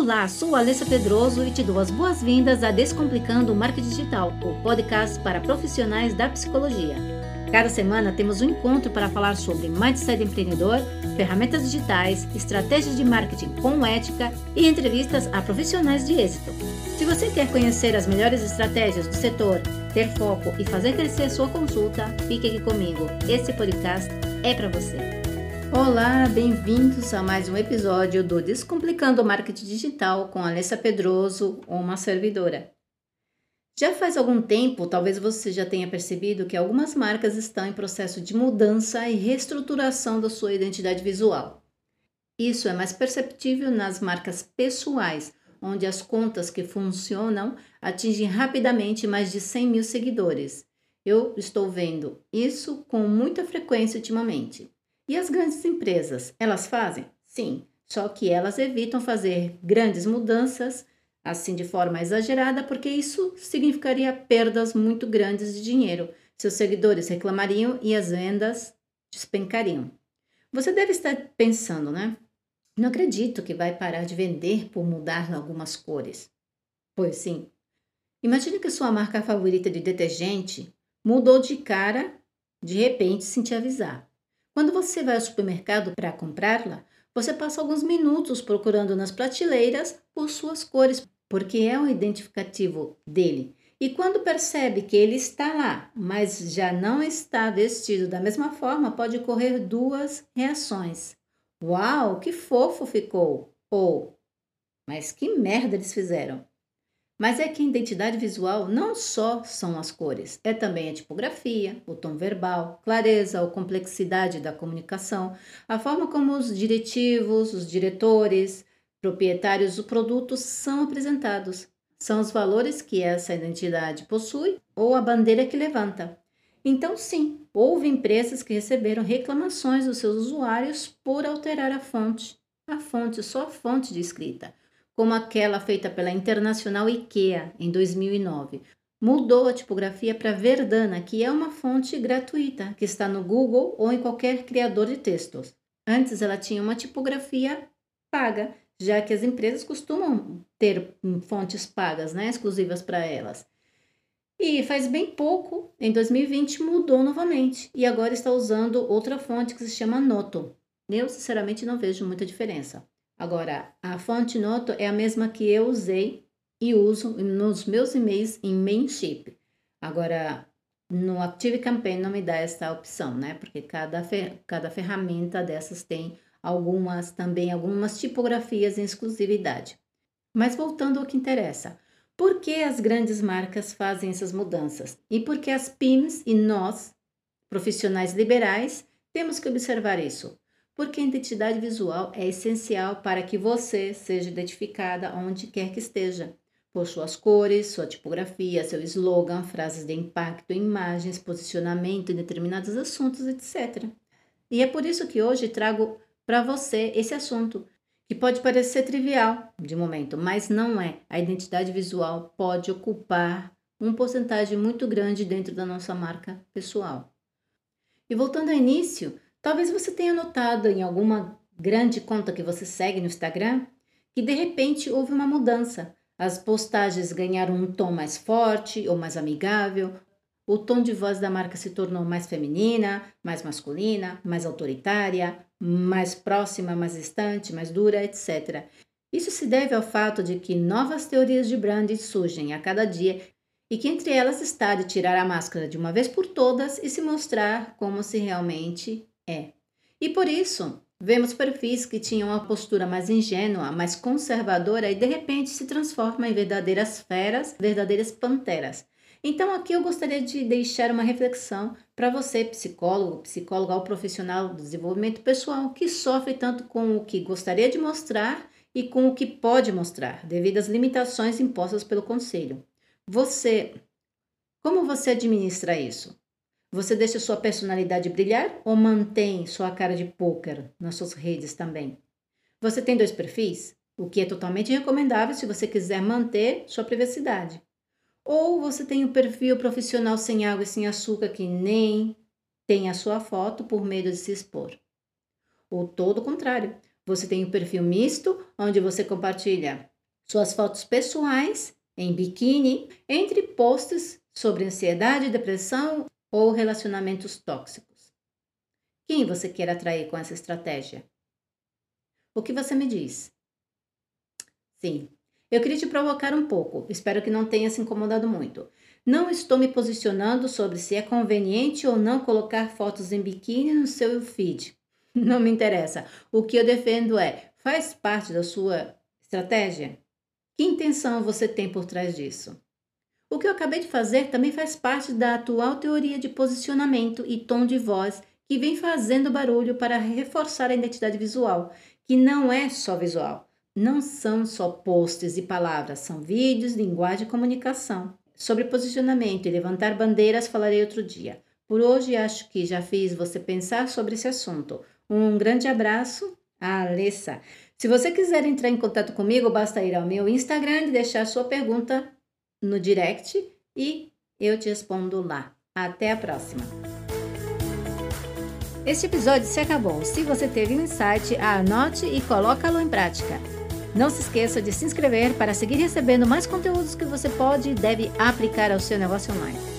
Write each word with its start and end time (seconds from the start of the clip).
Olá, 0.00 0.28
sou 0.28 0.54
Alessa 0.54 0.86
Pedroso 0.86 1.44
e 1.44 1.50
te 1.50 1.60
dou 1.60 1.80
as 1.80 1.90
boas-vindas 1.90 2.62
a 2.62 2.70
Descomplicando 2.70 3.52
o 3.52 3.56
Marketing 3.56 3.88
Digital, 3.88 4.32
o 4.44 4.54
podcast 4.62 5.18
para 5.18 5.40
profissionais 5.40 6.14
da 6.14 6.28
psicologia. 6.28 6.94
Cada 7.50 7.68
semana 7.68 8.12
temos 8.12 8.40
um 8.40 8.50
encontro 8.50 8.92
para 8.92 9.08
falar 9.08 9.36
sobre 9.36 9.68
mindset 9.68 10.22
empreendedor, 10.22 10.78
ferramentas 11.16 11.64
digitais, 11.64 12.28
estratégias 12.32 12.96
de 12.96 13.04
marketing 13.04 13.48
com 13.60 13.84
ética 13.84 14.32
e 14.54 14.68
entrevistas 14.68 15.28
a 15.32 15.42
profissionais 15.42 16.06
de 16.06 16.12
êxito. 16.12 16.52
Se 16.96 17.04
você 17.04 17.28
quer 17.30 17.50
conhecer 17.50 17.96
as 17.96 18.06
melhores 18.06 18.40
estratégias 18.44 19.08
do 19.08 19.16
setor, 19.16 19.60
ter 19.92 20.14
foco 20.16 20.54
e 20.60 20.64
fazer 20.64 20.94
crescer 20.94 21.28
sua 21.28 21.48
consulta, 21.48 22.06
fique 22.28 22.46
aqui 22.46 22.60
comigo. 22.60 23.04
Esse 23.28 23.52
podcast 23.52 24.08
é 24.44 24.54
para 24.54 24.68
você. 24.68 25.27
Olá, 25.70 26.26
bem-vindos 26.26 27.12
a 27.12 27.22
mais 27.22 27.50
um 27.50 27.56
episódio 27.56 28.24
do 28.24 28.40
Descomplicando 28.40 29.20
o 29.20 29.24
Marketing 29.24 29.66
Digital 29.66 30.28
com 30.28 30.42
Alessa 30.42 30.78
Pedroso, 30.78 31.60
uma 31.68 31.96
servidora. 31.98 32.72
Já 33.78 33.92
faz 33.92 34.16
algum 34.16 34.40
tempo, 34.40 34.86
talvez 34.86 35.18
você 35.18 35.52
já 35.52 35.66
tenha 35.66 35.86
percebido 35.86 36.46
que 36.46 36.56
algumas 36.56 36.94
marcas 36.94 37.36
estão 37.36 37.66
em 37.66 37.72
processo 37.74 38.18
de 38.18 38.34
mudança 38.34 39.08
e 39.08 39.14
reestruturação 39.14 40.20
da 40.20 40.30
sua 40.30 40.54
identidade 40.54 41.04
visual. 41.04 41.62
Isso 42.38 42.66
é 42.66 42.72
mais 42.72 42.92
perceptível 42.92 43.70
nas 43.70 44.00
marcas 44.00 44.42
pessoais, 44.42 45.34
onde 45.60 45.86
as 45.86 46.00
contas 46.00 46.48
que 46.48 46.64
funcionam 46.64 47.56
atingem 47.80 48.26
rapidamente 48.26 49.06
mais 49.06 49.30
de 49.30 49.40
100 49.40 49.66
mil 49.66 49.84
seguidores. 49.84 50.64
Eu 51.04 51.34
estou 51.36 51.70
vendo 51.70 52.22
isso 52.32 52.84
com 52.88 53.06
muita 53.06 53.44
frequência 53.44 53.98
ultimamente. 53.98 54.72
E 55.08 55.16
as 55.16 55.30
grandes 55.30 55.64
empresas, 55.64 56.34
elas 56.38 56.66
fazem? 56.66 57.06
Sim, 57.26 57.66
só 57.86 58.08
que 58.08 58.28
elas 58.28 58.58
evitam 58.58 59.00
fazer 59.00 59.58
grandes 59.62 60.04
mudanças 60.04 60.86
assim 61.24 61.54
de 61.54 61.64
forma 61.64 62.00
exagerada, 62.00 62.62
porque 62.62 62.88
isso 62.88 63.34
significaria 63.36 64.12
perdas 64.12 64.74
muito 64.74 65.06
grandes 65.06 65.54
de 65.54 65.62
dinheiro. 65.62 66.12
Seus 66.36 66.54
seguidores 66.54 67.08
reclamariam 67.08 67.78
e 67.82 67.94
as 67.94 68.10
vendas 68.10 68.74
despencariam. 69.12 69.90
Você 70.52 70.72
deve 70.72 70.92
estar 70.92 71.16
pensando, 71.36 71.90
né? 71.90 72.16
Não 72.76 72.88
acredito 72.88 73.42
que 73.42 73.54
vai 73.54 73.76
parar 73.76 74.04
de 74.04 74.14
vender 74.14 74.70
por 74.70 74.84
mudar 74.84 75.34
algumas 75.34 75.76
cores. 75.76 76.30
Pois 76.94 77.16
sim. 77.16 77.50
Imagine 78.22 78.58
que 78.58 78.70
sua 78.70 78.90
marca 78.90 79.22
favorita 79.22 79.70
de 79.70 79.80
detergente 79.80 80.74
mudou 81.04 81.40
de 81.40 81.56
cara 81.56 82.14
de 82.62 82.78
repente 82.78 83.24
sem 83.24 83.42
te 83.42 83.54
avisar. 83.54 84.07
Quando 84.58 84.72
você 84.72 85.04
vai 85.04 85.14
ao 85.14 85.20
supermercado 85.20 85.92
para 85.94 86.10
comprá-la, 86.10 86.84
você 87.14 87.32
passa 87.32 87.60
alguns 87.60 87.80
minutos 87.80 88.42
procurando 88.42 88.96
nas 88.96 89.12
prateleiras 89.12 90.02
por 90.12 90.28
suas 90.28 90.64
cores, 90.64 91.08
porque 91.28 91.58
é 91.58 91.78
um 91.78 91.86
identificativo 91.86 92.98
dele. 93.06 93.54
E 93.80 93.90
quando 93.90 94.24
percebe 94.24 94.82
que 94.82 94.96
ele 94.96 95.14
está 95.14 95.54
lá, 95.54 95.92
mas 95.94 96.52
já 96.52 96.72
não 96.72 97.00
está 97.00 97.52
vestido 97.52 98.08
da 98.08 98.18
mesma 98.18 98.52
forma, 98.52 98.90
pode 98.90 99.18
ocorrer 99.18 99.64
duas 99.64 100.26
reações. 100.34 101.16
Uau, 101.62 102.18
que 102.18 102.32
fofo 102.32 102.84
ficou! 102.84 103.54
Ou, 103.70 104.18
mas 104.88 105.12
que 105.12 105.36
merda 105.36 105.76
eles 105.76 105.94
fizeram! 105.94 106.44
Mas 107.18 107.40
é 107.40 107.48
que 107.48 107.60
a 107.60 107.66
identidade 107.66 108.16
visual 108.16 108.68
não 108.68 108.94
só 108.94 109.42
são 109.42 109.76
as 109.76 109.90
cores, 109.90 110.38
é 110.44 110.54
também 110.54 110.88
a 110.88 110.94
tipografia, 110.94 111.82
o 111.84 111.96
tom 111.96 112.16
verbal, 112.16 112.80
clareza 112.84 113.42
ou 113.42 113.50
complexidade 113.50 114.38
da 114.38 114.52
comunicação, 114.52 115.36
a 115.66 115.80
forma 115.80 116.06
como 116.06 116.36
os 116.36 116.56
diretivos, 116.56 117.52
os 117.52 117.68
diretores, 117.68 118.64
proprietários 119.00 119.74
do 119.74 119.82
produto 119.82 120.36
são 120.36 120.84
apresentados. 120.84 121.66
São 121.98 122.20
os 122.20 122.30
valores 122.30 122.80
que 122.80 123.02
essa 123.02 123.34
identidade 123.34 124.04
possui 124.04 124.60
ou 124.76 124.94
a 124.94 125.02
bandeira 125.02 125.44
que 125.44 125.56
levanta. 125.56 126.16
Então, 126.64 126.96
sim, 126.96 127.40
houve 127.52 127.88
empresas 127.88 128.44
que 128.44 128.54
receberam 128.54 129.02
reclamações 129.02 129.86
dos 129.86 129.98
seus 129.98 130.14
usuários 130.14 130.86
por 131.02 131.26
alterar 131.26 131.72
a 131.72 131.80
fonte. 131.80 132.38
A 132.64 132.78
fonte, 132.78 133.20
só 133.24 133.46
a 133.46 133.50
fonte 133.50 133.92
de 133.92 133.98
escrita 133.98 134.54
como 134.98 135.14
aquela 135.14 135.60
feita 135.60 135.88
pela 135.88 136.10
internacional 136.10 136.88
IKEA 136.88 137.54
em 137.56 137.70
2009. 137.70 138.62
Mudou 139.00 139.46
a 139.46 139.52
tipografia 139.52 140.12
para 140.12 140.32
Verdana, 140.32 141.00
que 141.00 141.22
é 141.22 141.30
uma 141.30 141.52
fonte 141.52 141.96
gratuita, 142.00 142.74
que 142.76 142.84
está 142.84 143.06
no 143.06 143.22
Google 143.22 143.76
ou 143.78 143.92
em 143.92 144.02
qualquer 144.02 144.44
criador 144.44 144.86
de 144.86 144.96
textos. 144.96 145.54
Antes 145.86 146.20
ela 146.20 146.36
tinha 146.36 146.60
uma 146.60 146.74
tipografia 146.74 147.68
paga, 148.10 148.52
já 148.82 149.00
que 149.00 149.14
as 149.14 149.22
empresas 149.22 149.62
costumam 149.62 150.44
ter 150.58 150.96
fontes 151.28 151.64
pagas, 151.64 152.12
né, 152.12 152.28
exclusivas 152.28 152.82
para 152.82 152.98
elas. 152.98 153.46
E 154.36 154.64
faz 154.64 154.88
bem 154.88 155.12
pouco, 155.12 155.72
em 155.78 155.92
2020, 155.92 156.60
mudou 156.64 157.04
novamente 157.04 157.70
e 157.72 157.86
agora 157.86 158.12
está 158.12 158.32
usando 158.32 158.84
outra 158.90 159.16
fonte 159.16 159.54
que 159.54 159.62
se 159.62 159.76
chama 159.76 160.00
Noto. 160.00 160.56
Eu, 160.90 161.08
sinceramente, 161.08 161.64
não 161.64 161.78
vejo 161.78 162.04
muita 162.04 162.26
diferença. 162.26 162.84
Agora, 163.18 163.74
a 163.82 163.98
fonte 163.98 164.38
Noto 164.38 164.72
é 164.78 164.86
a 164.86 164.92
mesma 164.92 165.28
que 165.28 165.50
eu 165.50 165.66
usei 165.66 166.24
e 166.60 166.72
uso 166.72 167.10
nos 167.10 167.64
meus 167.64 167.94
e-mails 167.94 168.38
em 168.44 168.54
Mainship. 168.54 169.36
Agora, 169.80 170.46
no 170.88 171.20
Active 171.20 171.58
Campaign 171.58 172.00
não 172.00 172.10
me 172.10 172.22
dá 172.22 172.36
essa 172.36 172.70
opção, 172.70 173.14
né? 173.16 173.34
Porque 173.34 173.60
cada, 173.60 174.04
fer 174.04 174.42
cada 174.46 174.70
ferramenta 174.70 175.42
dessas 175.42 175.82
tem 175.82 176.18
algumas 176.40 177.10
também 177.10 177.50
algumas 177.50 177.98
tipografias 177.98 178.78
em 178.78 178.84
exclusividade. 178.84 179.76
Mas 180.32 180.54
voltando 180.54 181.00
ao 181.00 181.06
que 181.06 181.16
interessa, 181.16 181.78
por 182.16 182.40
que 182.40 182.62
as 182.62 182.78
grandes 182.78 183.20
marcas 183.20 183.72
fazem 183.72 184.10
essas 184.10 184.32
mudanças? 184.32 184.96
E 185.10 185.20
por 185.20 185.38
que 185.38 185.50
as 185.50 185.68
PIMs 185.68 186.22
e 186.24 186.34
nós, 186.34 186.94
profissionais 187.50 188.14
liberais, 188.14 188.86
temos 189.12 189.40
que 189.40 189.48
observar 189.48 189.98
isso? 189.98 190.38
Porque 190.78 191.00
a 191.00 191.04
identidade 191.04 191.58
visual 191.58 192.12
é 192.14 192.28
essencial 192.28 193.02
para 193.02 193.20
que 193.20 193.36
você 193.36 193.92
seja 193.92 194.30
identificada 194.30 195.12
onde 195.12 195.48
quer 195.48 195.72
que 195.72 195.80
esteja, 195.80 196.36
por 196.72 196.86
suas 196.86 197.16
cores, 197.16 197.66
sua 197.66 197.84
tipografia, 197.84 198.62
seu 198.62 198.80
slogan, 198.82 199.42
frases 199.42 199.84
de 199.84 199.92
impacto, 199.92 200.52
imagens, 200.52 201.18
posicionamento 201.18 202.12
em 202.12 202.14
determinados 202.14 202.76
assuntos, 202.76 203.26
etc. 203.26 203.86
E 204.48 204.62
é 204.62 204.68
por 204.68 204.86
isso 204.86 205.08
que 205.08 205.20
hoje 205.20 205.48
trago 205.48 205.98
para 206.24 206.44
você 206.44 206.92
esse 206.94 207.12
assunto, 207.12 207.66
que 208.06 208.14
pode 208.14 208.40
parecer 208.40 208.84
trivial 208.84 209.52
de 209.60 209.74
momento, 209.74 210.16
mas 210.16 210.48
não 210.48 210.80
é. 210.80 211.00
A 211.10 211.18
identidade 211.18 211.72
visual 211.72 212.32
pode 212.36 212.70
ocupar 212.70 213.52
uma 213.80 213.94
porcentagem 213.94 214.56
muito 214.56 214.86
grande 214.86 215.24
dentro 215.24 215.56
da 215.56 215.66
nossa 215.66 215.92
marca 215.92 216.40
pessoal. 216.54 217.12
E 218.08 218.14
voltando 218.14 218.50
ao 218.50 218.56
início, 218.56 219.18
Talvez 219.48 219.70
você 219.70 219.90
tenha 219.90 220.12
notado 220.12 220.68
em 220.68 220.82
alguma 220.82 221.40
grande 221.58 222.02
conta 222.02 222.34
que 222.34 222.42
você 222.42 222.66
segue 222.66 223.00
no 223.00 223.06
Instagram 223.06 223.64
que 224.14 224.20
de 224.20 224.34
repente 224.34 224.90
houve 224.90 225.14
uma 225.14 225.26
mudança. 225.26 225.96
As 226.18 226.36
postagens 226.36 227.14
ganharam 227.14 227.54
um 227.54 227.72
tom 227.72 227.90
mais 227.90 228.18
forte 228.18 228.86
ou 228.86 228.94
mais 228.94 229.16
amigável, 229.16 229.94
o 230.46 230.58
tom 230.58 230.82
de 230.82 230.92
voz 230.92 231.18
da 231.18 231.30
marca 231.30 231.56
se 231.56 231.70
tornou 231.70 232.04
mais 232.04 232.26
feminina, 232.26 233.02
mais 233.22 233.42
masculina, 233.42 234.20
mais 234.22 234.44
autoritária, 234.44 235.38
mais 235.58 236.14
próxima, 236.14 236.76
mais 236.76 236.92
distante, 236.92 237.54
mais 237.54 237.70
dura, 237.70 238.04
etc. 238.04 238.66
Isso 239.10 239.30
se 239.30 239.46
deve 239.46 239.74
ao 239.74 239.80
fato 239.80 240.22
de 240.22 240.38
que 240.38 240.54
novas 240.54 241.06
teorias 241.06 241.48
de 241.48 241.56
branding 241.56 241.96
surgem 241.96 242.52
a 242.52 242.60
cada 242.60 242.84
dia 242.84 243.22
e 243.70 243.78
que 243.78 243.88
entre 243.88 244.12
elas 244.12 244.42
está 244.42 244.74
de 244.74 244.84
tirar 244.84 245.16
a 245.16 245.24
máscara 245.24 245.66
de 245.66 245.78
uma 245.78 245.90
vez 245.90 246.06
por 246.06 246.26
todas 246.26 246.78
e 246.82 246.90
se 246.90 247.00
mostrar 247.00 247.76
como 247.78 248.02
se 248.02 248.18
realmente 248.18 249.07
é. 249.30 249.52
E 250.00 250.08
por 250.08 250.28
isso, 250.28 250.80
vemos 251.00 251.32
perfis 251.32 251.86
que 251.86 252.00
tinham 252.00 252.28
uma 252.28 252.46
postura 252.46 252.86
mais 252.86 253.10
ingênua, 253.10 253.70
mais 253.70 253.94
conservadora 253.94 254.90
e 254.90 254.94
de 254.94 255.06
repente 255.06 255.50
se 255.50 255.66
transformam 255.66 256.28
em 256.28 256.34
verdadeiras 256.34 257.00
feras, 257.00 257.54
verdadeiras 257.58 258.10
panteras. 258.10 258.86
Então, 259.22 259.52
aqui 259.52 259.72
eu 259.72 259.82
gostaria 259.82 260.22
de 260.22 260.44
deixar 260.44 260.90
uma 260.92 261.02
reflexão 261.02 261.76
para 261.96 262.10
você, 262.10 262.44
psicólogo, 262.44 263.22
psicóloga 263.22 263.74
ou 263.74 263.82
profissional 263.82 264.48
do 264.48 264.62
desenvolvimento 264.62 265.20
pessoal, 265.22 265.72
que 265.72 265.88
sofre 265.88 266.34
tanto 266.34 266.64
com 266.64 266.96
o 266.96 267.04
que 267.04 267.20
gostaria 267.20 267.68
de 267.68 267.78
mostrar 267.78 268.48
e 268.72 268.84
com 268.84 269.08
o 269.08 269.14
que 269.14 269.26
pode 269.26 269.72
mostrar, 269.72 270.24
devido 270.24 270.58
às 270.58 270.68
limitações 270.68 271.40
impostas 271.40 271.82
pelo 271.82 272.02
conselho. 272.02 272.64
Você, 273.06 273.74
como 274.62 274.84
você 274.84 275.10
administra 275.10 275.78
isso? 275.78 276.17
Você 276.70 276.94
deixa 276.94 277.18
sua 277.18 277.38
personalidade 277.38 278.10
brilhar 278.10 278.60
ou 278.62 278.76
mantém 278.76 279.46
sua 279.46 279.70
cara 279.70 279.96
de 279.96 280.04
poker 280.04 280.70
nas 280.78 280.96
suas 280.96 281.14
redes 281.14 281.54
também? 281.54 281.98
Você 282.60 282.82
tem 282.82 282.94
dois 282.94 283.10
perfis? 283.10 283.74
O 283.96 284.08
que 284.08 284.20
é 284.20 284.26
totalmente 284.26 284.70
recomendável 284.70 285.34
se 285.34 285.46
você 285.46 285.66
quiser 285.66 286.02
manter 286.02 286.64
sua 286.66 286.84
privacidade. 286.84 287.60
Ou 288.22 288.60
você 288.60 288.84
tem 288.84 289.02
um 289.02 289.12
perfil 289.12 289.56
profissional 289.56 290.18
sem 290.18 290.44
água 290.44 290.62
e 290.62 290.66
sem 290.66 290.86
açúcar 290.86 291.30
que 291.30 291.46
nem 291.46 292.14
tem 292.66 292.90
a 292.90 292.94
sua 292.94 293.18
foto 293.18 293.64
por 293.64 293.82
medo 293.82 294.10
de 294.10 294.16
se 294.16 294.30
expor. 294.30 294.78
Ou 295.70 295.88
todo 295.88 296.18
o 296.18 296.24
contrário, 296.24 296.76
você 297.06 297.26
tem 297.26 297.46
um 297.46 297.50
perfil 297.50 297.82
misto 297.82 298.44
onde 298.58 298.78
você 298.78 299.02
compartilha 299.02 299.90
suas 300.26 300.52
fotos 300.52 300.84
pessoais 300.84 301.74
em 301.96 302.14
biquíni 302.14 302.90
entre 303.08 303.42
posts 303.42 304.20
sobre 304.34 304.66
ansiedade, 304.66 305.30
depressão 305.30 306.04
ou 306.30 306.52
relacionamentos 306.52 307.38
tóxicos. 307.38 308.12
Quem 309.06 309.24
você 309.24 309.48
quer 309.48 309.70
atrair 309.70 310.08
com 310.08 310.16
essa 310.16 310.34
estratégia? 310.34 311.08
O 312.34 312.42
que 312.42 312.52
você 312.52 312.74
me 312.74 312.86
diz? 312.86 313.32
Sim, 314.76 315.08
eu 315.50 315.62
queria 315.62 315.78
te 315.78 315.86
provocar 315.86 316.34
um 316.34 316.46
pouco, 316.46 316.86
espero 316.90 317.22
que 317.22 317.30
não 317.30 317.46
tenha 317.46 317.70
se 317.70 317.80
incomodado 317.80 318.28
muito. 318.28 318.70
Não 319.04 319.30
estou 319.30 319.56
me 319.56 319.68
posicionando 319.68 320.48
sobre 320.48 320.78
se 320.78 320.94
é 320.94 321.00
conveniente 321.00 321.86
ou 321.86 321.96
não 321.96 322.20
colocar 322.20 322.68
fotos 322.68 323.10
em 323.12 323.22
biquíni 323.22 323.72
no 323.72 323.86
seu 323.86 324.20
feed. 324.20 324.76
Não 325.14 325.40
me 325.40 325.50
interessa. 325.50 326.06
O 326.30 326.42
que 326.42 326.56
eu 326.56 326.64
defendo 326.64 327.18
é: 327.18 327.50
faz 327.56 327.94
parte 327.94 328.32
da 328.32 328.42
sua 328.42 328.94
estratégia? 329.20 329.98
Que 330.56 330.64
intenção 330.64 331.22
você 331.24 331.48
tem 331.48 331.72
por 331.72 331.86
trás 331.86 332.14
disso? 332.14 332.60
O 333.30 333.38
que 333.38 333.46
eu 333.46 333.50
acabei 333.50 333.80
de 333.80 333.88
fazer 333.88 334.28
também 334.28 334.50
faz 334.50 334.74
parte 334.74 335.12
da 335.12 335.34
atual 335.34 335.76
teoria 335.76 336.18
de 336.18 336.30
posicionamento 336.30 337.24
e 337.26 337.38
tom 337.38 337.66
de 337.66 337.78
voz 337.78 338.22
que 338.48 338.58
vem 338.58 338.74
fazendo 338.74 339.30
barulho 339.30 339.74
para 339.74 339.98
reforçar 339.98 340.70
a 340.70 340.74
identidade 340.74 341.18
visual, 341.18 341.70
que 342.06 342.16
não 342.16 342.50
é 342.50 342.70
só 342.70 342.96
visual. 342.96 343.46
Não 343.76 344.00
são 344.00 344.46
só 344.46 344.70
posts 344.70 345.36
e 345.36 345.42
palavras, 345.42 345.98
são 345.98 346.20
vídeos, 346.20 346.72
linguagem 346.72 347.26
e 347.26 347.30
comunicação. 347.30 348.14
Sobre 348.34 348.64
posicionamento 348.64 349.46
e 349.46 349.50
levantar 349.50 349.94
bandeiras 349.94 350.48
falarei 350.48 350.80
outro 350.80 351.02
dia. 351.02 351.42
Por 351.66 351.82
hoje 351.82 352.16
acho 352.16 352.48
que 352.48 352.64
já 352.64 352.80
fiz 352.80 353.14
você 353.14 353.38
pensar 353.38 353.88
sobre 353.88 354.14
esse 354.14 354.26
assunto. 354.26 354.80
Um 355.08 355.36
grande 355.36 355.68
abraço, 355.68 356.36
Alessa. 356.58 357.42
Se 357.76 357.86
você 357.86 358.10
quiser 358.10 358.44
entrar 358.46 358.70
em 358.70 358.76
contato 358.78 359.12
comigo, 359.12 359.50
basta 359.50 359.82
ir 359.82 359.94
ao 359.94 360.06
meu 360.06 360.26
Instagram 360.26 360.86
e 360.86 360.90
deixar 360.90 361.26
sua 361.26 361.44
pergunta 361.44 362.10
no 362.62 362.78
direct 362.80 363.42
e 363.76 364.12
eu 364.38 364.58
te 364.58 364.68
respondo 364.68 365.22
lá. 365.22 365.52
Até 365.74 366.10
a 366.10 366.16
próxima. 366.16 366.62
Este 368.84 369.06
episódio 369.06 369.46
se 369.46 369.60
acabou. 369.60 370.04
Se 370.04 370.22
você 370.22 370.48
teve 370.48 370.74
um 370.74 370.82
insight, 370.82 371.36
anote 371.36 372.06
e 372.06 372.20
coloca-lo 372.22 372.80
em 372.80 372.88
prática. 372.88 373.38
Não 373.94 374.10
se 374.10 374.22
esqueça 374.22 374.62
de 374.62 374.72
se 374.72 374.84
inscrever 374.84 375.34
para 375.34 375.54
seguir 375.54 375.76
recebendo 375.76 376.26
mais 376.26 376.46
conteúdos 376.46 376.94
que 376.94 377.04
você 377.04 377.28
pode 377.28 377.70
e 377.70 377.74
deve 377.74 378.10
aplicar 378.18 378.72
ao 378.72 378.80
seu 378.80 378.98
negócio 378.98 379.34
online. 379.34 379.77